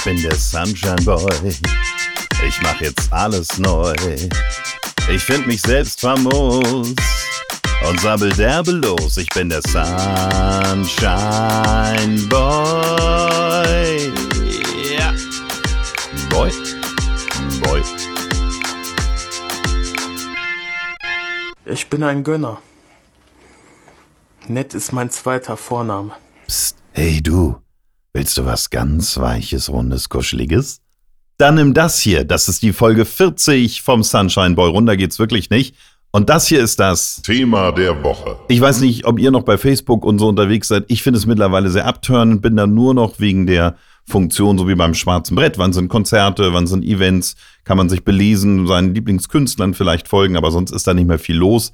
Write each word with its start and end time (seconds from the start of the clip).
Ich 0.00 0.04
bin 0.04 0.22
der 0.22 0.34
Sunshine 0.34 0.96
Boy. 1.04 1.54
Ich 2.48 2.62
mach 2.62 2.80
jetzt 2.80 3.12
alles 3.12 3.58
neu. 3.58 3.94
Ich 5.10 5.22
find 5.22 5.46
mich 5.46 5.60
selbst 5.60 6.00
famos 6.00 6.94
und 7.86 8.00
sabbel 8.00 8.32
derbe 8.32 8.70
los. 8.70 9.18
Ich 9.18 9.28
bin 9.28 9.50
der 9.50 9.60
Sunshine 9.60 10.96
Boy. 12.30 14.10
Ja. 14.98 15.12
Boy. 16.30 16.50
Boy. 17.60 17.82
Ich 21.66 21.90
bin 21.90 22.02
ein 22.04 22.24
Gönner. 22.24 22.56
Nett 24.48 24.72
ist 24.72 24.94
mein 24.94 25.10
zweiter 25.10 25.58
Vorname. 25.58 26.12
Psst. 26.46 26.76
Hey 26.92 27.20
du. 27.22 27.60
Willst 28.12 28.36
du 28.38 28.44
was 28.44 28.70
ganz 28.70 29.18
Weiches, 29.18 29.68
Rundes, 29.68 30.08
Kuscheliges? 30.08 30.80
Dann 31.38 31.54
nimm 31.54 31.74
das 31.74 32.00
hier. 32.00 32.24
Das 32.24 32.48
ist 32.48 32.60
die 32.62 32.72
Folge 32.72 33.04
40 33.04 33.82
vom 33.82 34.02
Sunshine 34.02 34.56
Boy. 34.56 34.68
Runter 34.68 34.96
geht's 34.96 35.20
wirklich 35.20 35.48
nicht. 35.48 35.76
Und 36.10 36.28
das 36.28 36.48
hier 36.48 36.60
ist 36.60 36.80
das 36.80 37.22
Thema 37.22 37.70
der 37.70 38.02
Woche. 38.02 38.36
Ich 38.48 38.60
weiß 38.60 38.80
nicht, 38.80 39.06
ob 39.06 39.20
ihr 39.20 39.30
noch 39.30 39.44
bei 39.44 39.56
Facebook 39.56 40.04
und 40.04 40.18
so 40.18 40.26
unterwegs 40.26 40.66
seid. 40.66 40.86
Ich 40.88 41.04
finde 41.04 41.18
es 41.18 41.26
mittlerweile 41.26 41.70
sehr 41.70 41.86
abtörnend, 41.86 42.42
bin 42.42 42.56
da 42.56 42.66
nur 42.66 42.94
noch 42.94 43.20
wegen 43.20 43.46
der 43.46 43.76
Funktion, 44.08 44.58
so 44.58 44.66
wie 44.66 44.74
beim 44.74 44.94
schwarzen 44.94 45.36
Brett. 45.36 45.56
Wann 45.56 45.72
sind 45.72 45.88
Konzerte, 45.88 46.52
wann 46.52 46.66
sind 46.66 46.84
Events, 46.84 47.36
kann 47.62 47.76
man 47.76 47.88
sich 47.88 48.02
belesen, 48.02 48.66
seinen 48.66 48.92
Lieblingskünstlern 48.92 49.72
vielleicht 49.72 50.08
folgen, 50.08 50.36
aber 50.36 50.50
sonst 50.50 50.72
ist 50.72 50.88
da 50.88 50.94
nicht 50.94 51.06
mehr 51.06 51.20
viel 51.20 51.36
los. 51.36 51.70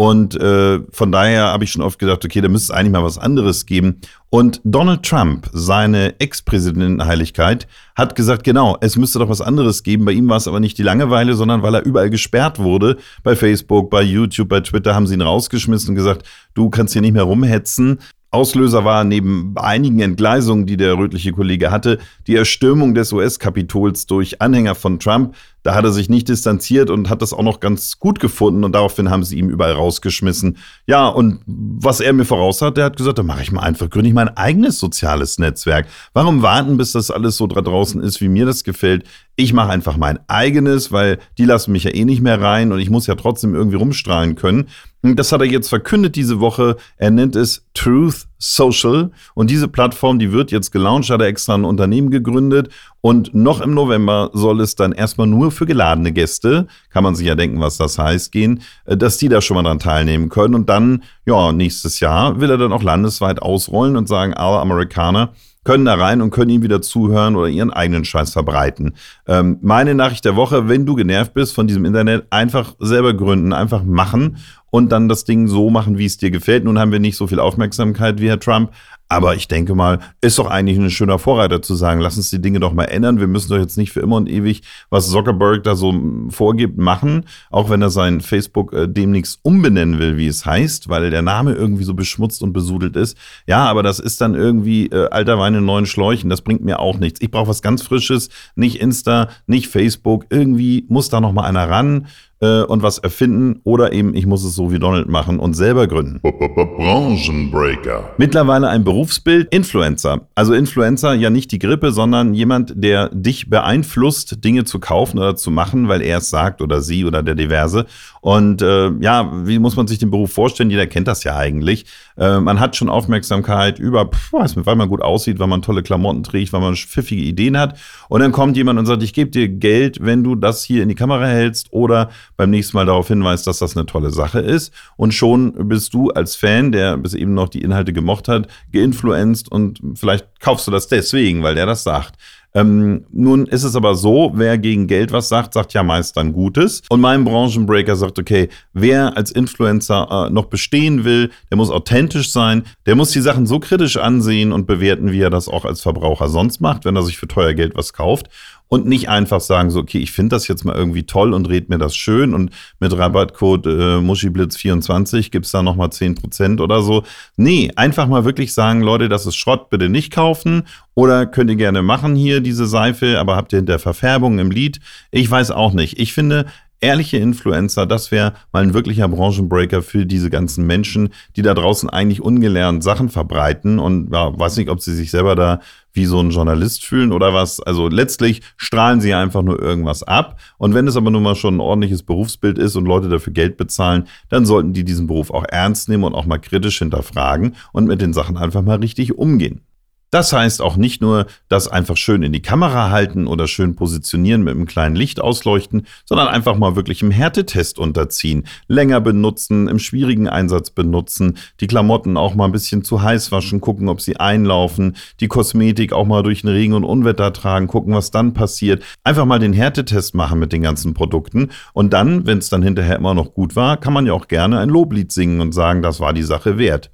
Und 0.00 0.34
äh, 0.40 0.80
von 0.92 1.12
daher 1.12 1.48
habe 1.48 1.64
ich 1.64 1.72
schon 1.72 1.82
oft 1.82 1.98
gedacht, 1.98 2.24
okay, 2.24 2.40
da 2.40 2.48
müsste 2.48 2.72
es 2.72 2.78
eigentlich 2.78 2.92
mal 2.92 3.04
was 3.04 3.18
anderes 3.18 3.66
geben. 3.66 4.00
Und 4.30 4.62
Donald 4.64 5.02
Trump, 5.02 5.50
seine 5.52 6.18
Ex-Präsidentenheiligkeit, 6.18 7.68
hat 7.94 8.14
gesagt, 8.14 8.42
genau, 8.42 8.78
es 8.80 8.96
müsste 8.96 9.18
doch 9.18 9.28
was 9.28 9.42
anderes 9.42 9.82
geben. 9.82 10.06
Bei 10.06 10.12
ihm 10.12 10.26
war 10.26 10.38
es 10.38 10.48
aber 10.48 10.58
nicht 10.58 10.78
die 10.78 10.82
Langeweile, 10.82 11.34
sondern 11.34 11.62
weil 11.62 11.74
er 11.74 11.84
überall 11.84 12.08
gesperrt 12.08 12.58
wurde. 12.58 12.96
Bei 13.22 13.36
Facebook, 13.36 13.90
bei 13.90 14.00
YouTube, 14.00 14.48
bei 14.48 14.60
Twitter 14.60 14.94
haben 14.94 15.06
sie 15.06 15.12
ihn 15.12 15.20
rausgeschmissen 15.20 15.90
und 15.90 15.96
gesagt, 15.96 16.26
du 16.54 16.70
kannst 16.70 16.94
hier 16.94 17.02
nicht 17.02 17.12
mehr 17.12 17.24
rumhetzen. 17.24 17.98
Auslöser 18.32 18.84
war 18.84 19.02
neben 19.02 19.54
einigen 19.56 19.98
Entgleisungen, 19.98 20.64
die 20.64 20.76
der 20.76 20.96
rötliche 20.96 21.32
Kollege 21.32 21.72
hatte, 21.72 21.98
die 22.28 22.36
Erstürmung 22.36 22.94
des 22.94 23.12
US-Kapitols 23.12 24.06
durch 24.06 24.40
Anhänger 24.40 24.76
von 24.76 25.00
Trump. 25.00 25.34
Da 25.62 25.74
hat 25.74 25.84
er 25.84 25.92
sich 25.92 26.08
nicht 26.08 26.28
distanziert 26.28 26.90
und 26.90 27.10
hat 27.10 27.22
das 27.22 27.32
auch 27.32 27.42
noch 27.42 27.60
ganz 27.60 27.98
gut 27.98 28.20
gefunden 28.20 28.64
und 28.64 28.72
daraufhin 28.72 29.10
haben 29.10 29.24
sie 29.24 29.36
ihm 29.36 29.50
überall 29.50 29.72
rausgeschmissen. 29.72 30.56
Ja, 30.86 31.08
und 31.08 31.40
was 31.46 32.00
er 32.00 32.12
mir 32.12 32.24
voraus 32.24 32.62
hat, 32.62 32.76
der 32.76 32.84
hat 32.84 32.96
gesagt, 32.96 33.18
da 33.18 33.22
mache 33.22 33.42
ich 33.42 33.52
mal 33.52 33.62
einfach, 33.62 33.90
gründe 33.90 34.08
ich 34.08 34.14
mein 34.14 34.34
eigenes 34.36 34.78
soziales 34.78 35.38
Netzwerk. 35.38 35.86
Warum 36.14 36.40
warten, 36.40 36.76
bis 36.76 36.92
das 36.92 37.10
alles 37.10 37.36
so 37.36 37.46
da 37.46 37.60
draußen 37.60 38.00
ist, 38.00 38.20
wie 38.20 38.28
mir 38.28 38.46
das 38.46 38.64
gefällt? 38.64 39.04
Ich 39.36 39.52
mache 39.52 39.70
einfach 39.70 39.96
mein 39.96 40.20
eigenes, 40.28 40.92
weil 40.92 41.18
die 41.36 41.44
lassen 41.44 41.72
mich 41.72 41.84
ja 41.84 41.90
eh 41.90 42.04
nicht 42.04 42.22
mehr 42.22 42.40
rein 42.40 42.72
und 42.72 42.78
ich 42.78 42.90
muss 42.90 43.06
ja 43.06 43.16
trotzdem 43.16 43.54
irgendwie 43.54 43.76
rumstrahlen 43.76 44.36
können. 44.36 44.68
Das 45.02 45.32
hat 45.32 45.40
er 45.40 45.46
jetzt 45.46 45.70
verkündet 45.70 46.14
diese 46.14 46.40
Woche. 46.40 46.76
Er 46.98 47.10
nennt 47.10 47.34
es 47.34 47.64
Truth 47.72 48.26
Social. 48.38 49.10
Und 49.34 49.48
diese 49.48 49.66
Plattform, 49.66 50.18
die 50.18 50.30
wird 50.30 50.50
jetzt 50.50 50.72
gelauncht, 50.72 51.08
hat 51.08 51.22
er 51.22 51.26
extra 51.26 51.54
ein 51.54 51.64
Unternehmen 51.64 52.10
gegründet. 52.10 52.68
Und 53.00 53.34
noch 53.34 53.62
im 53.62 53.72
November 53.72 54.30
soll 54.34 54.60
es 54.60 54.74
dann 54.74 54.92
erstmal 54.92 55.26
nur 55.26 55.52
für 55.52 55.64
geladene 55.64 56.12
Gäste, 56.12 56.66
kann 56.90 57.02
man 57.02 57.14
sich 57.14 57.26
ja 57.26 57.34
denken, 57.34 57.60
was 57.60 57.78
das 57.78 57.98
heißt, 57.98 58.30
gehen, 58.30 58.60
äh, 58.84 58.96
dass 58.96 59.16
die 59.16 59.30
da 59.30 59.40
schon 59.40 59.54
mal 59.54 59.62
dran 59.62 59.78
teilnehmen 59.78 60.28
können. 60.28 60.54
Und 60.54 60.68
dann, 60.68 61.02
ja, 61.24 61.52
nächstes 61.52 62.00
Jahr 62.00 62.38
will 62.40 62.50
er 62.50 62.58
dann 62.58 62.72
auch 62.72 62.82
landesweit 62.82 63.40
ausrollen 63.40 63.96
und 63.96 64.06
sagen, 64.06 64.34
alle 64.34 64.58
Amerikaner, 64.58 65.32
können 65.64 65.84
da 65.84 65.94
rein 65.94 66.22
und 66.22 66.30
können 66.30 66.50
ihm 66.50 66.62
wieder 66.62 66.80
zuhören 66.80 67.36
oder 67.36 67.48
ihren 67.48 67.70
eigenen 67.70 68.04
Scheiß 68.04 68.32
verbreiten. 68.32 68.94
Ähm, 69.26 69.58
meine 69.60 69.94
Nachricht 69.94 70.24
der 70.24 70.36
Woche, 70.36 70.68
wenn 70.68 70.86
du 70.86 70.94
genervt 70.94 71.34
bist 71.34 71.54
von 71.54 71.66
diesem 71.66 71.84
Internet, 71.84 72.26
einfach 72.30 72.74
selber 72.78 73.12
gründen, 73.12 73.52
einfach 73.52 73.82
machen 73.84 74.38
und 74.70 74.90
dann 74.92 75.08
das 75.08 75.24
Ding 75.24 75.48
so 75.48 75.70
machen, 75.70 75.98
wie 75.98 76.06
es 76.06 76.16
dir 76.16 76.30
gefällt. 76.30 76.64
Nun 76.64 76.78
haben 76.78 76.92
wir 76.92 77.00
nicht 77.00 77.16
so 77.16 77.26
viel 77.26 77.40
Aufmerksamkeit 77.40 78.20
wie 78.20 78.28
Herr 78.28 78.40
Trump, 78.40 78.70
aber 79.10 79.34
ich 79.34 79.48
denke 79.48 79.74
mal, 79.74 79.98
ist 80.20 80.38
doch 80.38 80.46
eigentlich 80.46 80.78
ein 80.78 80.88
schöner 80.88 81.18
Vorreiter 81.18 81.60
zu 81.60 81.74
sagen, 81.74 82.00
lass 82.00 82.16
uns 82.16 82.30
die 82.30 82.40
Dinge 82.40 82.60
doch 82.60 82.72
mal 82.72 82.84
ändern. 82.84 83.18
Wir 83.18 83.26
müssen 83.26 83.50
doch 83.50 83.58
jetzt 83.58 83.76
nicht 83.76 83.90
für 83.90 83.98
immer 83.98 84.14
und 84.14 84.28
ewig, 84.28 84.62
was 84.88 85.10
Zuckerberg 85.10 85.64
da 85.64 85.74
so 85.74 85.92
vorgibt, 86.28 86.78
machen. 86.78 87.24
Auch 87.50 87.70
wenn 87.70 87.82
er 87.82 87.90
sein 87.90 88.20
Facebook 88.20 88.72
äh, 88.72 88.86
demnächst 88.86 89.40
umbenennen 89.42 89.98
will, 89.98 90.16
wie 90.16 90.28
es 90.28 90.46
heißt, 90.46 90.88
weil 90.88 91.10
der 91.10 91.22
Name 91.22 91.54
irgendwie 91.54 91.82
so 91.82 91.94
beschmutzt 91.94 92.40
und 92.40 92.52
besudelt 92.52 92.94
ist. 92.94 93.18
Ja, 93.48 93.64
aber 93.64 93.82
das 93.82 93.98
ist 93.98 94.20
dann 94.20 94.36
irgendwie 94.36 94.86
äh, 94.86 95.08
alter 95.08 95.40
Wein 95.40 95.56
in 95.56 95.64
neuen 95.64 95.86
Schläuchen. 95.86 96.30
Das 96.30 96.42
bringt 96.42 96.62
mir 96.62 96.78
auch 96.78 96.98
nichts. 96.98 97.20
Ich 97.20 97.32
brauche 97.32 97.48
was 97.48 97.62
ganz 97.62 97.82
Frisches. 97.82 98.28
Nicht 98.54 98.80
Insta, 98.80 99.28
nicht 99.48 99.66
Facebook. 99.66 100.26
Irgendwie 100.30 100.86
muss 100.88 101.08
da 101.08 101.20
noch 101.20 101.32
mal 101.32 101.46
einer 101.46 101.68
ran 101.68 102.06
äh, 102.40 102.62
und 102.62 102.82
was 102.82 102.98
erfinden 102.98 103.60
oder 103.64 103.92
eben 103.92 104.14
ich 104.14 104.26
muss 104.26 104.44
es 104.44 104.54
so 104.54 104.72
wie 104.72 104.78
Donald 104.78 105.08
machen 105.08 105.38
und 105.38 105.54
selber 105.54 105.86
gründen. 105.86 106.20
Branchenbreaker. 106.22 108.10
Mittlerweile 108.18 108.68
ein 108.68 108.84
Berufsbild, 108.84 109.52
Influencer. 109.52 110.22
Also 110.34 110.54
Influencer 110.54 111.14
ja 111.14 111.30
nicht 111.30 111.52
die 111.52 111.58
Grippe, 111.58 111.92
sondern 111.92 112.34
jemand, 112.34 112.72
der 112.76 113.10
dich 113.10 113.50
beeinflusst, 113.50 114.44
Dinge 114.44 114.64
zu 114.64 114.80
kaufen 114.80 115.18
oder 115.18 115.36
zu 115.36 115.50
machen, 115.50 115.88
weil 115.88 116.02
er 116.02 116.18
es 116.18 116.30
sagt 116.30 116.62
oder 116.62 116.80
sie 116.80 117.04
oder 117.04 117.22
der 117.22 117.34
diverse. 117.34 117.86
Und 118.20 118.62
äh, 118.62 118.90
ja, 119.00 119.30
wie 119.46 119.58
muss 119.58 119.76
man 119.76 119.86
sich 119.86 119.98
den 119.98 120.10
Beruf 120.10 120.32
vorstellen? 120.32 120.70
Jeder 120.70 120.86
kennt 120.86 121.08
das 121.08 121.24
ja 121.24 121.36
eigentlich. 121.36 121.86
Äh, 122.16 122.40
man 122.40 122.60
hat 122.60 122.76
schon 122.76 122.88
Aufmerksamkeit 122.88 123.78
über, 123.78 124.06
pf, 124.06 124.32
weiß 124.32 124.56
nicht, 124.56 124.66
weil 124.66 124.76
man 124.76 124.88
gut 124.88 125.02
aussieht, 125.02 125.38
weil 125.38 125.46
man 125.46 125.62
tolle 125.62 125.82
Klamotten 125.82 126.22
trägt, 126.22 126.52
weil 126.52 126.60
man 126.60 126.76
pfiffige 126.76 127.22
Ideen 127.22 127.58
hat. 127.58 127.78
Und 128.08 128.20
dann 128.20 128.32
kommt 128.32 128.56
jemand 128.56 128.78
und 128.78 128.86
sagt, 128.86 129.02
ich 129.02 129.14
gebe 129.14 129.30
dir 129.30 129.48
Geld, 129.48 129.98
wenn 130.02 130.22
du 130.22 130.34
das 130.34 130.64
hier 130.64 130.82
in 130.82 130.88
die 130.88 130.94
Kamera 130.94 131.26
hältst 131.26 131.72
oder 131.72 132.10
beim 132.40 132.48
nächsten 132.48 132.74
Mal 132.78 132.86
darauf 132.86 133.08
hinweist, 133.08 133.46
dass 133.46 133.58
das 133.58 133.76
eine 133.76 133.84
tolle 133.84 134.08
Sache 134.08 134.40
ist. 134.40 134.72
Und 134.96 135.12
schon 135.12 135.52
bist 135.68 135.92
du 135.92 136.08
als 136.08 136.36
Fan, 136.36 136.72
der 136.72 136.96
bis 136.96 137.12
eben 137.12 137.34
noch 137.34 137.50
die 137.50 137.60
Inhalte 137.60 137.92
gemocht 137.92 138.28
hat, 138.28 138.48
geinfluenced 138.72 139.52
und 139.52 139.78
vielleicht 139.94 140.40
kaufst 140.40 140.66
du 140.66 140.70
das 140.70 140.88
deswegen, 140.88 141.42
weil 141.42 141.54
der 141.54 141.66
das 141.66 141.82
sagt. 141.82 142.14
Ähm, 142.52 143.04
nun 143.12 143.46
ist 143.46 143.62
es 143.62 143.76
aber 143.76 143.94
so, 143.94 144.32
wer 144.34 144.58
gegen 144.58 144.86
Geld 144.86 145.12
was 145.12 145.28
sagt, 145.28 145.52
sagt 145.52 145.74
ja 145.74 145.82
meist 145.82 146.16
dann 146.16 146.32
Gutes. 146.32 146.82
Und 146.88 147.00
mein 147.00 147.24
Branchenbreaker 147.24 147.94
sagt, 147.94 148.18
okay, 148.18 148.48
wer 148.72 149.16
als 149.18 149.30
Influencer 149.30 150.26
äh, 150.28 150.30
noch 150.32 150.46
bestehen 150.46 151.04
will, 151.04 151.30
der 151.50 151.58
muss 151.58 151.70
authentisch 151.70 152.32
sein, 152.32 152.64
der 152.86 152.96
muss 152.96 153.10
die 153.10 153.20
Sachen 153.20 153.46
so 153.46 153.60
kritisch 153.60 153.98
ansehen 153.98 154.50
und 154.50 154.66
bewerten, 154.66 155.12
wie 155.12 155.20
er 155.20 155.30
das 155.30 155.46
auch 155.46 155.66
als 155.66 155.82
Verbraucher 155.82 156.28
sonst 156.28 156.60
macht, 156.60 156.86
wenn 156.86 156.96
er 156.96 157.02
sich 157.02 157.18
für 157.18 157.28
teuer 157.28 157.52
Geld 157.52 157.76
was 157.76 157.92
kauft 157.92 158.30
und 158.70 158.86
nicht 158.86 159.08
einfach 159.08 159.40
sagen, 159.40 159.70
so, 159.70 159.80
okay, 159.80 159.98
ich 159.98 160.12
finde 160.12 160.36
das 160.36 160.46
jetzt 160.46 160.64
mal 160.64 160.76
irgendwie 160.76 161.02
toll 161.02 161.34
und 161.34 161.48
red 161.48 161.68
mir 161.68 161.78
das 161.78 161.96
schön 161.96 162.32
und 162.32 162.52
mit 162.78 162.96
Rabattcode 162.96 163.66
äh, 163.66 163.98
Muschiblitz24 163.98 165.32
gibt's 165.32 165.50
da 165.50 165.62
nochmal 165.62 165.88
10% 165.88 166.60
oder 166.60 166.80
so. 166.80 167.02
Nee, 167.36 167.72
einfach 167.74 168.06
mal 168.06 168.24
wirklich 168.24 168.54
sagen, 168.54 168.80
Leute, 168.80 169.08
das 169.08 169.26
ist 169.26 169.34
Schrott, 169.34 169.70
bitte 169.70 169.88
nicht 169.88 170.12
kaufen 170.12 170.62
oder 170.94 171.26
könnt 171.26 171.50
ihr 171.50 171.56
gerne 171.56 171.82
machen 171.82 172.14
hier 172.14 172.40
diese 172.40 172.64
Seife, 172.64 173.18
aber 173.18 173.34
habt 173.34 173.52
ihr 173.52 173.58
hinter 173.58 173.80
Verfärbung 173.80 174.38
im 174.38 174.52
Lied? 174.52 174.78
Ich 175.10 175.28
weiß 175.28 175.50
auch 175.50 175.72
nicht. 175.72 175.98
Ich 175.98 176.12
finde, 176.12 176.46
ehrliche 176.80 177.18
Influencer, 177.18 177.86
das 177.86 178.10
wäre 178.10 178.34
mal 178.52 178.62
ein 178.62 178.74
wirklicher 178.74 179.08
Branchenbreaker 179.08 179.82
für 179.82 180.06
diese 180.06 180.30
ganzen 180.30 180.66
Menschen, 180.66 181.10
die 181.36 181.42
da 181.42 181.54
draußen 181.54 181.90
eigentlich 181.90 182.22
ungelernt 182.22 182.82
Sachen 182.82 183.08
verbreiten 183.08 183.78
und 183.78 184.12
ja, 184.12 184.38
weiß 184.38 184.56
nicht, 184.56 184.70
ob 184.70 184.80
sie 184.80 184.94
sich 184.94 185.10
selber 185.10 185.34
da 185.34 185.60
wie 185.92 186.06
so 186.06 186.20
ein 186.20 186.30
Journalist 186.30 186.84
fühlen 186.84 187.12
oder 187.12 187.34
was. 187.34 187.60
Also 187.60 187.88
letztlich 187.88 188.42
strahlen 188.56 189.00
sie 189.00 189.12
einfach 189.12 189.42
nur 189.42 189.60
irgendwas 189.60 190.02
ab. 190.02 190.38
Und 190.56 190.72
wenn 190.72 190.86
es 190.86 190.96
aber 190.96 191.10
nun 191.10 191.22
mal 191.22 191.34
schon 191.34 191.56
ein 191.56 191.60
ordentliches 191.60 192.04
Berufsbild 192.04 192.58
ist 192.58 192.76
und 192.76 192.86
Leute 192.86 193.08
dafür 193.08 193.32
Geld 193.32 193.56
bezahlen, 193.56 194.06
dann 194.28 194.46
sollten 194.46 194.72
die 194.72 194.84
diesen 194.84 195.06
Beruf 195.06 195.30
auch 195.30 195.44
ernst 195.48 195.88
nehmen 195.88 196.04
und 196.04 196.14
auch 196.14 196.26
mal 196.26 196.38
kritisch 196.38 196.78
hinterfragen 196.78 197.56
und 197.72 197.86
mit 197.86 198.00
den 198.00 198.12
Sachen 198.12 198.36
einfach 198.36 198.62
mal 198.62 198.78
richtig 198.78 199.18
umgehen. 199.18 199.62
Das 200.10 200.32
heißt 200.32 200.60
auch 200.60 200.76
nicht 200.76 201.00
nur 201.00 201.26
das 201.48 201.68
einfach 201.68 201.96
schön 201.96 202.24
in 202.24 202.32
die 202.32 202.42
Kamera 202.42 202.90
halten 202.90 203.28
oder 203.28 203.46
schön 203.46 203.76
positionieren 203.76 204.42
mit 204.42 204.54
einem 204.54 204.66
kleinen 204.66 204.96
Licht 204.96 205.20
ausleuchten, 205.20 205.86
sondern 206.04 206.26
einfach 206.26 206.56
mal 206.56 206.74
wirklich 206.74 207.02
im 207.02 207.12
Härtetest 207.12 207.78
unterziehen, 207.78 208.44
länger 208.66 209.00
benutzen, 209.00 209.68
im 209.68 209.78
schwierigen 209.78 210.28
Einsatz 210.28 210.70
benutzen, 210.70 211.38
die 211.60 211.68
Klamotten 211.68 212.16
auch 212.16 212.34
mal 212.34 212.46
ein 212.46 212.52
bisschen 212.52 212.82
zu 212.82 213.02
heiß 213.02 213.30
waschen, 213.30 213.60
gucken, 213.60 213.88
ob 213.88 214.00
sie 214.00 214.16
einlaufen, 214.16 214.96
die 215.20 215.28
Kosmetik 215.28 215.92
auch 215.92 216.06
mal 216.06 216.24
durch 216.24 216.40
den 216.40 216.50
Regen 216.50 216.74
und 216.74 216.84
Unwetter 216.84 217.32
tragen, 217.32 217.68
gucken, 217.68 217.94
was 217.94 218.10
dann 218.10 218.34
passiert. 218.34 218.82
Einfach 219.04 219.26
mal 219.26 219.38
den 219.38 219.52
Härtetest 219.52 220.16
machen 220.16 220.40
mit 220.40 220.52
den 220.52 220.62
ganzen 220.62 220.92
Produkten 220.92 221.50
und 221.72 221.92
dann, 221.92 222.26
wenn 222.26 222.38
es 222.38 222.48
dann 222.48 222.64
hinterher 222.64 222.96
immer 222.96 223.14
noch 223.14 223.32
gut 223.32 223.54
war, 223.54 223.76
kann 223.76 223.92
man 223.92 224.06
ja 224.06 224.12
auch 224.12 224.26
gerne 224.26 224.58
ein 224.58 224.70
Loblied 224.70 225.12
singen 225.12 225.40
und 225.40 225.52
sagen, 225.52 225.82
das 225.82 226.00
war 226.00 226.12
die 226.12 226.24
Sache 226.24 226.58
wert. 226.58 226.90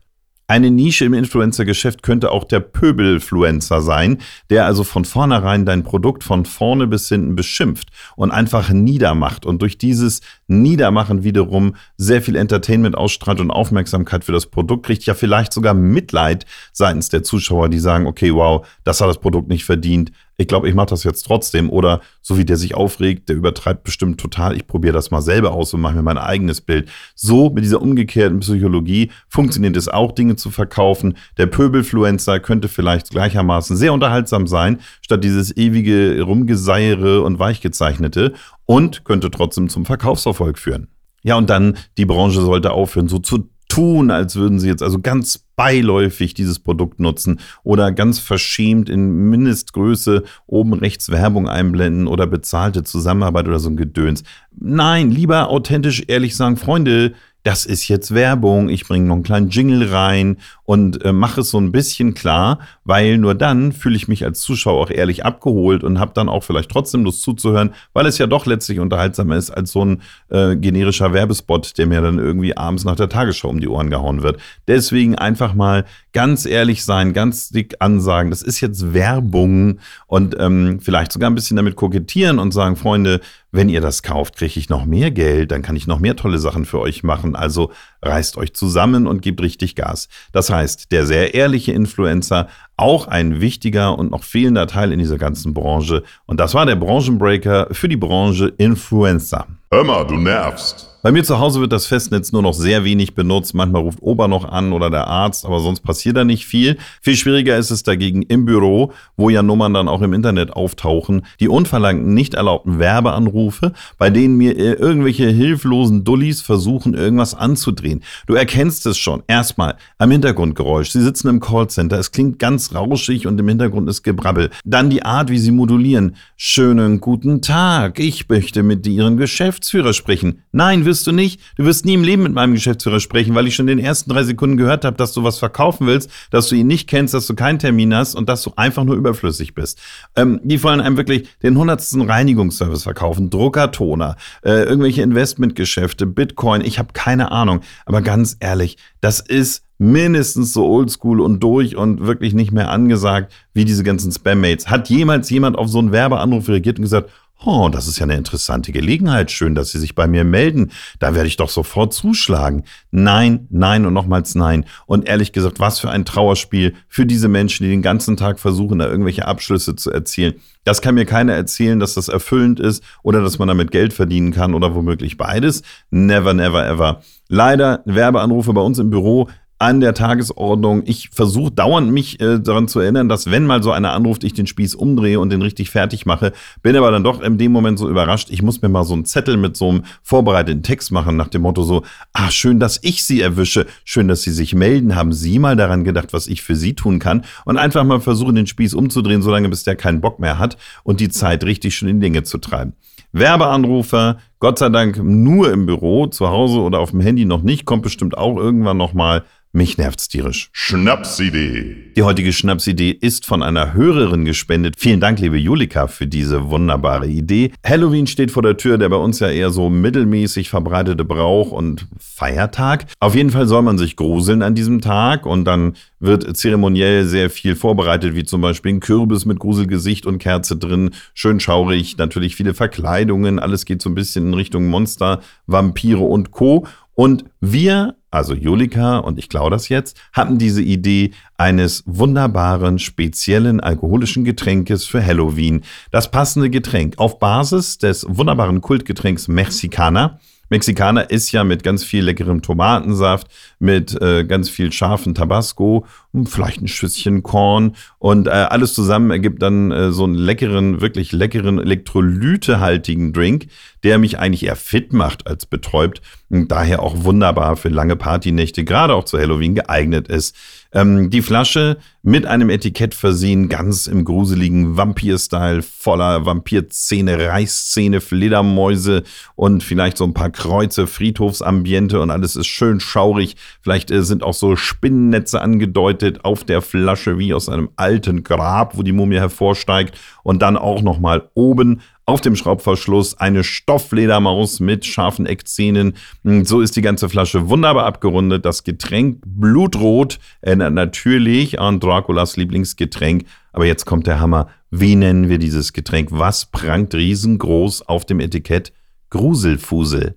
Eine 0.49 0.71
Nische 0.71 1.05
im 1.05 1.13
Influencer-Geschäft 1.13 2.05
könnte 2.05 2.31
auch 2.31 2.45
der 2.45 2.61
Pöbelfluencer 2.61 3.83
sein, 3.83 4.19
der 4.49 4.65
also 4.65 4.85
von 4.85 5.05
vornherein 5.05 5.67
dein 5.67 5.83
Produkt 5.83 6.23
von 6.23 6.45
vorne 6.45 6.87
bis 6.87 7.09
hinten 7.09 7.35
beschimpft 7.35 7.89
und 8.15 8.31
einfach 8.31 8.71
niedermacht 8.71 9.45
und 9.45 9.61
durch 9.61 9.77
dieses 9.77 10.21
Niedermachen 10.47 11.25
wiederum 11.25 11.75
sehr 11.97 12.23
viel 12.23 12.37
Entertainment 12.37 12.97
ausstrahlt 12.97 13.41
und 13.41 13.51
Aufmerksamkeit 13.51 14.23
für 14.23 14.31
das 14.31 14.47
Produkt 14.47 14.87
kriegt, 14.87 15.05
ja 15.05 15.15
vielleicht 15.15 15.53
sogar 15.53 15.75
Mitleid 15.75 16.47
seitens 16.73 17.09
der 17.09 17.25
Zuschauer, 17.25 17.69
die 17.69 17.81
sagen, 17.81 18.07
okay, 18.07 18.33
wow, 18.33 18.65
das 18.85 19.01
hat 19.01 19.09
das 19.09 19.19
Produkt 19.19 19.49
nicht 19.49 19.65
verdient, 19.65 20.13
ich 20.39 20.49
glaube, 20.49 20.69
ich 20.69 20.75
mache 20.75 20.89
das 20.89 21.05
jetzt 21.05 21.23
trotzdem. 21.23 21.71
Oder 21.71 22.01
so 22.21 22.37
wie 22.37 22.45
der 22.45 22.57
sich 22.57 22.75
aufregt, 22.75 23.29
der 23.29 23.37
übertreibt 23.37 23.85
bestimmt 23.85 24.21
total, 24.21 24.55
ich 24.55 24.67
probiere 24.67 24.93
das 24.93 25.11
mal 25.11 25.23
selber 25.23 25.53
aus 25.53 25.73
und 25.73 25.81
mache 25.81 25.97
mir 25.97 26.03
mein 26.03 26.19
eigenes 26.19 26.61
Bild. 26.61 26.89
So 27.15 27.51
mit 27.51 27.65
dieser 27.65 27.81
umgekehrten 27.81 28.41
Psychologie 28.41 29.11
funktioniert 29.29 29.77
es 29.77 29.89
auch, 29.89 30.13
Dinge 30.13 30.37
zu 30.37 30.51
verkaufen. 30.51 31.17
Der 31.39 31.47
Pöbelfluencer 31.47 32.41
könnte 32.41 32.69
vielleicht 32.69 33.11
gleichermaßen 33.11 33.77
sehr 33.77 33.93
unterhaltsam 33.93 34.47
sein, 34.47 34.81
statt 35.01 35.25
dieses 35.25 35.57
ewige 35.57 36.21
Rumgeseiere 36.21 37.23
und 37.23 37.39
Weichgezeichnete 37.39 38.35
und 38.67 39.05
könnte 39.05 39.31
trotzdem 39.31 39.69
zum 39.69 39.87
Verkaufserfolg 39.87 40.59
führen. 40.59 40.89
Ja, 41.23 41.37
und 41.37 41.51
dann, 41.51 41.77
die 41.97 42.05
Branche 42.05 42.41
sollte 42.41 42.73
aufhören, 42.73 43.09
so 43.09 43.19
zu 43.19 43.49
tun, 43.69 44.11
als 44.11 44.37
würden 44.37 44.61
sie 44.61 44.69
jetzt 44.69 44.83
also 44.83 45.01
ganz 45.01 45.46
beiläufig 45.57 46.35
dieses 46.35 46.59
Produkt 46.59 47.01
nutzen 47.01 47.41
oder 47.65 47.91
ganz 47.91 48.19
verschämt 48.19 48.89
in 48.89 49.31
Mindestgröße 49.31 50.23
oben 50.47 50.75
rechts 50.75 51.11
Werbung 51.11 51.49
einblenden 51.49 52.07
oder 52.07 52.27
bezahlte 52.27 52.85
Zusammenarbeit 52.85 53.49
oder 53.49 53.59
so 53.59 53.71
ein 53.71 53.77
Gedöns. 53.77 54.23
Nein, 54.59 55.11
lieber 55.11 55.49
authentisch 55.49 56.05
ehrlich 56.07 56.37
sagen, 56.37 56.57
Freunde, 56.57 57.15
das 57.47 57.65
ist 57.65 57.87
jetzt 57.87 58.13
Werbung, 58.13 58.69
ich 58.69 58.89
bringe 58.89 59.07
noch 59.07 59.15
einen 59.15 59.23
kleinen 59.23 59.51
Jingle 59.51 59.89
rein 59.89 60.39
und 60.65 61.05
äh, 61.05 61.13
mache 61.13 61.43
es 61.43 61.51
so 61.51 61.59
ein 61.59 61.71
bisschen 61.71 62.13
klar, 62.13 62.59
weil 62.83 63.19
nur 63.19 63.37
dann 63.37 63.71
fühle 63.71 63.95
ich 63.95 64.09
mich 64.09 64.25
als 64.25 64.41
Zuschauer 64.41 64.83
auch 64.83 64.91
ehrlich 64.91 65.25
abgeholt 65.25 65.85
und 65.85 66.01
habe 66.01 66.11
dann 66.13 66.29
auch 66.29 66.43
vielleicht 66.43 66.73
trotzdem 66.73 67.05
Lust 67.05 67.23
zuzuhören, 67.23 67.73
weil 67.93 68.07
es 68.07 68.19
ja 68.19 68.27
doch 68.27 68.47
letztlich 68.47 68.81
unterhaltsamer 68.81 69.37
ist 69.37 69.51
als 69.51 69.71
so 69.71 69.85
ein 69.85 70.03
äh, 70.29 70.57
generischer 70.57 71.13
Werbespot, 71.13 71.79
der 71.79 71.87
mir 71.87 72.01
dann 72.01 72.19
irgendwie 72.19 72.57
abends 72.57 72.85
nach 72.85 72.97
der 72.97 73.09
Tagesschau 73.09 73.49
um 73.49 73.61
die 73.61 73.69
Ohren 73.69 73.91
gehauen 73.91 74.25
wird. 74.25 74.41
Deswegen 74.67 75.15
einfach 75.15 75.46
mal 75.55 75.85
ganz 76.13 76.47
ehrlich 76.47 76.85
sein, 76.85 77.13
ganz 77.13 77.51
dick 77.51 77.77
ansagen, 77.81 78.31
das 78.31 78.43
ist 78.43 78.61
jetzt 78.61 78.95
Werbung 78.95 79.79
und 80.07 80.37
ähm, 80.39 80.81
vielleicht 80.81 81.13
sogar 81.13 81.31
ein 81.31 81.35
bisschen 81.35 81.57
damit 81.57 81.77
kokettieren 81.77 82.39
und 82.39 82.53
sagen, 82.53 82.77
Freunde, 82.77 83.21
wenn 83.53 83.69
ihr 83.69 83.81
das 83.81 84.03
kauft, 84.03 84.37
kriege 84.37 84.59
ich 84.59 84.69
noch 84.69 84.85
mehr 84.85 85.11
Geld, 85.11 85.51
dann 85.51 85.63
kann 85.63 85.77
ich 85.77 85.87
noch 85.87 85.99
mehr 85.99 86.17
tolle 86.17 86.39
Sachen 86.39 86.65
für 86.65 86.81
euch 86.81 87.03
machen. 87.03 87.37
Also 87.37 87.71
reißt 88.09 88.37
euch 88.37 88.55
zusammen 88.55 89.07
und 89.07 89.23
gebt 89.23 89.41
richtig 89.41 89.75
Gas. 89.75 90.09
Das 90.33 90.51
heißt, 90.51 90.93
der 90.93 91.07
sehr 91.07 91.35
ehrliche 91.35 91.73
Influencer, 91.73 92.49
auch 92.77 93.09
ein 93.09 93.41
wichtiger 93.41 93.99
und 93.99 94.11
noch 94.11 94.23
fehlender 94.23 94.67
Teil 94.67 94.93
in 94.93 94.99
dieser 94.99 95.19
ganzen 95.19 95.55
Branche. 95.55 96.03
Und 96.27 96.41
das 96.41 96.55
war 96.55 96.67
der 96.67 96.77
Branchenbreaker 96.77 97.69
für 97.73 97.89
die 97.89 97.97
Branche 97.97 98.53
Influencer. 98.59 99.47
Hör 99.71 99.85
mal, 99.85 100.07
du 100.07 100.17
nervst. 100.17 100.97
Bei 101.03 101.13
mir 101.13 101.23
zu 101.23 101.39
Hause 101.39 101.61
wird 101.61 101.73
das 101.73 101.87
Festnetz 101.87 102.33
nur 102.33 102.43
noch 102.43 102.53
sehr 102.53 102.83
wenig 102.83 103.15
benutzt. 103.15 103.55
Manchmal 103.55 103.83
ruft 103.83 104.03
Ober 104.03 104.27
noch 104.27 104.45
an 104.45 104.73
oder 104.73 104.91
der 104.91 105.07
Arzt, 105.07 105.47
aber 105.47 105.61
sonst 105.61 105.81
passiert 105.85 106.17
da 106.17 106.25
nicht 106.25 106.47
viel. 106.47 106.79
Viel 107.01 107.15
schwieriger 107.15 107.57
ist 107.57 107.71
es 107.71 107.85
dagegen 107.85 108.23
im 108.23 108.45
Büro, 108.45 108.93
wo 109.17 109.31
ja 109.31 109.43
Nummern 109.43 109.73
dann 109.73 109.87
auch 109.87 110.03
im 110.03 110.13
Internet 110.13 110.53
auftauchen. 110.55 111.25
Die 111.39 111.49
unverlangten, 111.49 112.13
nicht 112.13 112.35
erlaubten 112.35 112.81
Werbeanrufe, 112.81 113.73
bei 113.99 114.11
denen 114.11 114.37
mir 114.37 114.57
äh, 114.57 114.73
irgendwelche 114.73 115.29
hilflosen 115.29 116.03
Dullis 116.03 116.43
versuchen, 116.43 116.95
irgendwas 116.95 117.35
anzudrehen. 117.35 117.96
Du 118.27 118.35
erkennst 118.35 118.87
es 118.87 118.99
schon. 118.99 119.23
Erstmal 119.27 119.77
am 119.99 120.11
Hintergrundgeräusch. 120.11 120.91
Sie 120.91 121.03
sitzen 121.03 121.29
im 121.29 121.41
Callcenter. 121.41 121.99
Es 121.99 122.13
klingt 122.13 122.39
ganz 122.39 122.75
rauschig 122.75 123.27
und 123.27 123.39
im 123.39 123.49
Hintergrund 123.49 123.89
ist 123.89 124.03
Gebrabbel. 124.03 124.51
Dann 124.65 124.91
die 124.91 125.03
Art, 125.03 125.31
wie 125.31 125.39
sie 125.39 125.51
modulieren. 125.51 126.17
Schönen 126.37 127.01
guten 127.01 127.43
Tag. 127.43 127.99
Ich 127.99 128.29
möchte 128.29 128.63
mit 128.63 128.87
Ihrem 128.87 129.17
Geschäftsführer 129.17 129.93
sprechen. 129.93 130.43
Nein, 130.53 130.85
wirst 130.85 131.07
du 131.07 131.13
nicht. 131.13 131.41
Du 131.57 131.65
wirst 131.65 131.85
nie 131.85 131.95
im 131.95 132.05
Leben 132.05 132.23
mit 132.23 132.33
meinem 132.33 132.55
Geschäftsführer 132.55 133.01
sprechen, 133.01 133.35
weil 133.35 133.47
ich 133.47 133.55
schon 133.55 133.69
in 133.69 133.79
den 133.79 133.85
ersten 133.85 134.11
drei 134.11 134.25
Sekunden 134.25 134.57
gehört 134.57 134.85
habe, 134.85 134.97
dass 134.97 135.13
du 135.13 135.25
was 135.25 135.39
verkaufen 135.39 135.87
willst, 135.87 136.11
dass 136.31 136.49
du 136.49 136.55
ihn 136.55 136.67
nicht 136.67 136.89
kennst, 136.89 137.15
dass 137.15 137.27
du 137.27 137.35
keinen 137.35 137.59
Termin 137.59 137.95
hast 137.95 138.15
und 138.15 138.29
dass 138.29 138.43
du 138.43 138.53
einfach 138.57 138.85
nur 138.85 138.97
überflüssig 138.97 139.55
bist. 139.55 139.81
Ähm, 140.15 140.41
die 140.43 140.63
wollen 140.63 140.81
einem 140.81 140.97
wirklich 140.97 141.29
den 141.43 141.57
hundertsten 141.57 142.03
Reinigungsservice 142.03 142.83
verkaufen, 142.83 143.31
Drucker, 143.31 143.71
Toner, 143.71 144.17
äh, 144.43 144.65
irgendwelche 144.65 145.03
Investmentgeschäfte, 145.03 146.07
Bitcoin, 146.07 146.63
ich 146.63 146.79
habe 146.79 146.93
keine 146.93 147.31
Ahnung. 147.33 147.61
Aber 147.85 148.03
ganz 148.03 148.37
ehrlich, 148.41 148.79
das 149.01 149.21
ist 149.21 149.65
mindestens 149.79 150.53
so 150.53 150.67
oldschool 150.67 151.21
und 151.21 151.41
durch 151.41 151.77
und 151.77 152.01
wirklich 152.01 152.33
nicht 152.33 152.53
mehr 152.53 152.71
angesagt 152.71 153.33
wie 153.53 153.65
diese 153.65 153.85
ganzen 153.85 154.11
Spam-Mates. 154.11 154.69
Hat 154.69 154.89
jemals 154.89 155.29
jemand 155.29 155.59
auf 155.59 155.69
so 155.69 155.79
einen 155.79 155.93
Werbeanruf 155.93 156.49
reagiert 156.49 156.79
und 156.79 156.85
gesagt, 156.85 157.11
Oh, 157.45 157.69
das 157.69 157.87
ist 157.87 157.99
ja 157.99 158.05
eine 158.05 158.17
interessante 158.17 158.73
Gelegenheit. 158.73 159.31
Schön, 159.31 159.55
dass 159.55 159.71
Sie 159.71 159.79
sich 159.79 159.95
bei 159.95 160.07
mir 160.07 160.25
melden. 160.25 160.73
Da 160.99 161.15
werde 161.15 161.29
ich 161.29 161.37
doch 161.37 161.51
sofort 161.51 161.93
zuschlagen. 161.93 162.65
Nein, 162.91 163.47
nein 163.51 163.85
und 163.85 163.93
nochmals 163.93 164.35
nein. 164.35 164.65
Und 164.87 165.07
ehrlich 165.07 165.33
gesagt, 165.33 165.61
was 165.61 165.79
für 165.79 165.91
ein 165.91 166.07
Trauerspiel 166.07 166.75
für 166.89 167.05
diese 167.05 167.29
Menschen, 167.29 167.65
die 167.65 167.71
den 167.71 167.83
ganzen 167.83 168.17
Tag 168.17 168.41
versuchen, 168.41 168.79
da 168.79 168.89
irgendwelche 168.89 169.27
Abschlüsse 169.27 169.77
zu 169.77 169.91
erzielen. 169.91 170.35
Das 170.65 170.81
kann 170.81 170.95
mir 170.95 171.05
keiner 171.05 171.35
erzählen, 171.35 171.79
dass 171.79 171.95
das 171.95 172.09
erfüllend 172.09 172.59
ist 172.59 172.83
oder 173.03 173.21
dass 173.21 173.39
man 173.39 173.49
damit 173.49 173.71
Geld 173.71 173.93
verdienen 173.93 174.33
kann 174.33 174.55
oder 174.55 174.75
womöglich 174.75 175.19
beides. 175.19 175.63
Never, 175.91 176.33
never, 176.33 176.67
ever. 176.67 177.03
Leider 177.29 177.83
Werbeanrufe 177.85 178.53
bei 178.55 178.63
uns 178.63 178.79
im 178.79 178.91
Büro 178.91 179.29
an 179.59 179.81
der 179.81 179.95
Tagesordnung. 179.95 180.83
Ich 180.85 181.11
versuche 181.11 181.51
dauernd 181.51 181.91
mich 181.91 182.21
äh, 182.21 182.39
daran 182.39 182.69
zu 182.69 182.81
erinnern, 182.81 183.09
dass 183.09 183.31
wenn 183.31 183.47
mal 183.47 183.63
so 183.63 183.71
einer 183.73 183.93
anruft, 183.93 184.23
ich 184.25 184.35
den 184.35 184.47
Spieß 184.47 184.75
umdrehe 184.75 185.19
und 185.19 185.31
den 185.31 185.41
richtig 185.41 185.71
fertig 185.71 186.05
mache. 186.05 186.33
Bin 186.63 186.77
aber 186.77 186.91
dann 186.91 187.05
doch 187.05 187.23
in 187.23 187.39
dem 187.39 187.53
Moment 187.53 187.79
so 187.79 187.89
überrascht. 187.89 188.29
Ich 188.31 188.43
muss 188.43 188.61
mir 188.61 188.69
mal 188.69 188.85
so 188.85 188.95
einen 188.95 189.07
Zettel 189.07 189.37
mit 189.37 189.57
so 189.57 189.71
einem 189.71 189.85
vorbereiteten 190.03 190.63
Text 190.63 190.93
machen 190.93 191.17
nach 191.17 191.29
dem 191.29 191.43
Motto 191.43 191.63
so, 191.63 191.83
ah, 192.13 192.31
schön, 192.31 192.61
dass 192.61 192.79
ich 192.83 193.05
Sie 193.05 193.21
erwische. 193.21 193.67
Schön, 193.85 194.09
dass 194.09 194.23
Sie 194.23 194.33
sich 194.33 194.55
melden. 194.55 194.95
Haben 194.95 195.13
Sie 195.13 195.39
mal 195.39 195.57
daran 195.57 195.85
gedacht, 195.85 196.13
was 196.13 196.27
ich 196.27 196.43
für 196.43 196.57
Sie 196.57 196.75
tun 196.75 196.99
kann? 196.99 197.25
Und 197.47 197.57
einfach 197.57 197.85
mal 197.85 198.01
versuchen, 198.01 198.35
den 198.35 198.47
Spieß 198.47 198.75
umzudrehen, 198.75 199.23
solange 199.23 199.49
bis 199.49 199.65
der 199.65 199.77
keinen 199.77 200.03
Bock 200.03 200.21
mehr 200.21 200.39
hat 200.39 200.59
und 200.85 201.01
die 201.01 201.09
Zeit 201.09 201.45
richtig 201.45 201.77
schön 201.77 201.89
in 201.89 202.01
Dinge 202.01 202.25
zu 202.25 202.39
treiben. 202.39 202.75
Werbeanrufer, 203.13 204.19
Gott 204.41 204.59
sei 204.59 204.69
Dank 204.69 205.03
nur 205.03 205.51
im 205.51 205.65
Büro, 205.65 206.07
zu 206.07 206.29
Hause 206.29 206.61
oder 206.61 206.81
auf 206.81 206.91
dem 206.91 207.01
Handy 207.01 207.25
noch 207.25 207.43
nicht, 207.43 207.65
kommt 207.65 207.83
bestimmt 207.83 208.19
auch 208.19 208.37
irgendwann 208.37 208.77
nochmal. 208.77 209.25
Mich 209.57 209.79
nervt's 209.79 210.09
tierisch. 210.09 210.51
Schnapsidee. 210.53 211.95
Die 211.97 212.03
heutige 212.03 212.35
Schnapsidee 212.35 212.91
ist 212.91 213.25
von 213.25 213.43
einer 213.43 213.73
Hörerin 213.73 214.27
gespendet. 214.27 214.75
Vielen 214.77 215.01
Dank, 215.01 215.19
liebe 215.19 215.39
Julika, 215.39 215.87
für 215.87 216.07
diese 216.07 216.51
wunderbare 216.51 217.07
Idee. 217.07 217.53
Halloween 217.65 218.07
steht 218.07 218.31
vor 218.31 218.43
der 218.43 218.59
Tür, 218.59 218.77
der 218.77 218.91
bei 218.91 218.99
uns 218.99 219.19
ja 219.19 219.31
eher 219.31 219.49
so 219.49 219.71
mittelmäßig 219.71 220.51
verbreitete 220.51 221.07
Brauch 221.07 221.53
und 221.53 221.89
Feiertag. 221.99 222.85
Auf 223.01 223.15
jeden 223.15 223.31
Fall 223.31 223.47
soll 223.47 223.63
man 223.63 223.79
sich 223.79 223.97
gruseln 223.97 224.43
an 224.43 224.55
diesem 224.55 224.83
Tag 224.83 225.25
und 225.25 225.47
dann 225.47 225.73
wird 226.01 226.37
zeremoniell 226.37 227.07
sehr 227.07 227.31
viel 227.31 227.57
vorbereitet, 227.57 228.15
wie 228.15 228.25
zum 228.25 228.43
Beispiel 228.43 228.75
ein 228.75 228.81
Kürbis 228.81 229.25
mit 229.25 229.39
Gruselgesicht 229.39 230.05
und 230.05 230.19
Kerze 230.19 230.59
drin. 230.59 230.91
Schön 231.15 231.41
schaurig, 231.41 231.97
natürlich 231.97 232.37
viele 232.37 232.53
Verkleidungen. 232.53 233.39
Alles 233.39 233.65
geht 233.65 233.81
so 233.81 233.89
ein 233.89 233.95
bisschen 233.95 234.27
in 234.27 234.35
Richtung 234.35 234.67
Monster, 234.67 235.23
Vampire 235.47 236.05
und 236.05 236.31
Co. 236.31 236.67
Und 236.93 237.25
wir 237.41 237.97
also 238.17 238.35
Julika 238.35 238.99
und 238.99 239.19
ich 239.19 239.29
glaube 239.29 239.51
das 239.51 239.69
jetzt, 239.69 240.01
hatten 240.13 240.39
diese 240.39 240.63
Idee 240.63 241.13
eines 241.37 241.83
wunderbaren, 241.87 242.79
speziellen 242.79 243.61
alkoholischen 243.61 244.25
Getränkes 244.25 244.87
für 244.87 245.05
Halloween. 245.05 245.63
Das 245.91 246.11
passende 246.11 246.49
Getränk 246.49 246.95
auf 246.97 247.19
Basis 247.19 247.77
des 247.77 248.07
wunderbaren 248.09 248.63
Kultgetränks 248.63 249.29
Mexicana. 249.29 250.19
Mexikaner 250.49 251.11
ist 251.11 251.33
ja 251.33 251.45
mit 251.45 251.63
ganz 251.65 251.83
viel 251.83 252.05
leckerem 252.05 252.41
Tomatensaft, 252.41 253.27
mit 253.59 254.01
äh, 254.01 254.25
ganz 254.25 254.49
viel 254.49 254.73
scharfen 254.73 255.15
Tabasco, 255.15 255.87
vielleicht 256.25 256.63
ein 256.63 256.69
Schüsschen 256.69 257.23
Korn 257.23 257.75
und 257.99 258.29
äh, 258.29 258.31
alles 258.31 258.73
zusammen 258.73 259.11
ergibt 259.11 259.43
dann 259.43 259.73
äh, 259.73 259.91
so 259.91 260.05
einen 260.05 260.15
leckeren, 260.15 260.81
wirklich 260.81 261.13
leckeren, 261.13 261.59
elektrolytehaltigen 261.59 263.13
Drink, 263.13 263.49
der 263.87 263.99
mich 263.99 264.19
eigentlich 264.19 264.45
eher 264.45 264.57
fit 264.57 264.93
macht 264.93 265.29
als 265.29 265.47
betäubt 265.47 266.03
und 266.29 266.51
daher 266.51 266.83
auch 266.83 267.05
wunderbar 267.05 267.57
für 267.57 267.69
lange 267.69 267.95
Partynächte, 267.95 268.65
gerade 268.65 268.93
auch 268.97 269.05
zu 269.05 269.17
Halloween 269.17 269.55
geeignet 269.55 270.09
ist. 270.09 270.35
Ähm, 270.73 271.09
die 271.09 271.23
Flasche 271.23 271.77
mit 272.03 272.27
einem 272.27 272.51
Etikett 272.51 272.95
versehen, 272.95 273.49
ganz 273.49 273.87
im 273.87 274.05
gruseligen 274.05 274.77
Vampir-Style, 274.77 275.63
voller 275.63 276.27
Vampirzähne, 276.27 277.29
Reißzähne, 277.29 278.01
Fledermäuse 278.01 279.05
und 279.37 279.63
vielleicht 279.63 279.99
so 279.99 280.05
ein 280.05 280.15
paar 280.15 280.31
Kreuze, 280.31 280.89
Friedhofsambiente 280.89 282.01
und 282.01 282.11
alles 282.11 282.35
ist 282.35 282.49
schön 282.49 282.81
schaurig. 282.81 283.37
Vielleicht 283.63 283.93
äh, 283.93 284.03
sind 284.03 284.25
auch 284.25 284.35
so 284.35 284.57
Spinnennetze 284.57 285.41
angedeutet 285.41 286.25
auf 286.25 286.43
der 286.43 286.61
Flasche 286.61 287.19
wie 287.19 287.35
aus 287.35 287.49
einem 287.49 287.69
alten 287.77 288.25
Grab, 288.25 288.77
wo 288.77 288.83
die 288.83 288.91
Mumie 288.91 289.19
hervorsteigt 289.19 289.97
und 290.25 290.43
dann 290.43 290.57
auch 290.57 290.83
nochmal 290.83 291.31
oben 291.35 291.83
auf 292.07 292.21
dem 292.21 292.37
Schraubverschluss 292.37 293.19
eine 293.19 293.43
Stoffledermaus 293.43 294.61
mit 294.61 294.87
scharfen 294.87 295.27
Eckzähnen. 295.27 295.95
Hm, 296.23 296.45
so 296.45 296.61
ist 296.61 296.77
die 296.77 296.83
ganze 296.83 297.09
Flasche 297.09 297.49
wunderbar 297.49 297.85
abgerundet. 297.85 298.45
Das 298.45 298.63
Getränk 298.63 299.23
blutrot 299.27 300.21
erinnert 300.41 300.73
natürlich 300.73 301.61
an 301.61 301.81
Draculas 301.81 302.37
Lieblingsgetränk. 302.37 303.25
Aber 303.53 303.67
jetzt 303.67 303.85
kommt 303.85 304.07
der 304.07 304.21
Hammer. 304.21 304.49
Wie 304.71 304.95
nennen 304.95 305.29
wir 305.29 305.39
dieses 305.39 305.73
Getränk? 305.73 306.11
Was 306.13 306.47
prangt 306.47 306.95
riesengroß 306.95 307.89
auf 307.89 308.05
dem 308.05 308.21
Etikett? 308.21 308.73
Gruselfusel. 309.11 310.17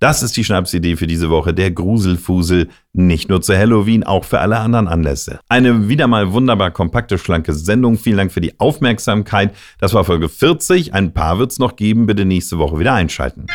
Das 0.00 0.22
ist 0.22 0.36
die 0.36 0.44
Schnapsidee 0.44 0.96
für 0.96 1.06
diese 1.06 1.28
Woche, 1.30 1.52
der 1.52 1.70
Gruselfusel. 1.70 2.68
Nicht 2.92 3.28
nur 3.28 3.42
zu 3.42 3.56
Halloween, 3.56 4.04
auch 4.04 4.24
für 4.24 4.40
alle 4.40 4.58
anderen 4.58 4.88
Anlässe. 4.88 5.40
Eine 5.48 5.88
wieder 5.88 6.06
mal 6.06 6.32
wunderbar 6.32 6.70
kompakte, 6.70 7.18
schlanke 7.18 7.52
Sendung. 7.52 7.98
Vielen 7.98 8.16
Dank 8.16 8.32
für 8.32 8.40
die 8.40 8.58
Aufmerksamkeit. 8.60 9.54
Das 9.78 9.94
war 9.94 10.04
Folge 10.04 10.28
40. 10.28 10.94
Ein 10.94 11.12
paar 11.12 11.38
wird's 11.38 11.58
noch 11.58 11.76
geben. 11.76 12.06
Bitte 12.06 12.24
nächste 12.24 12.58
Woche 12.58 12.78
wieder 12.78 12.94
einschalten. 12.94 13.46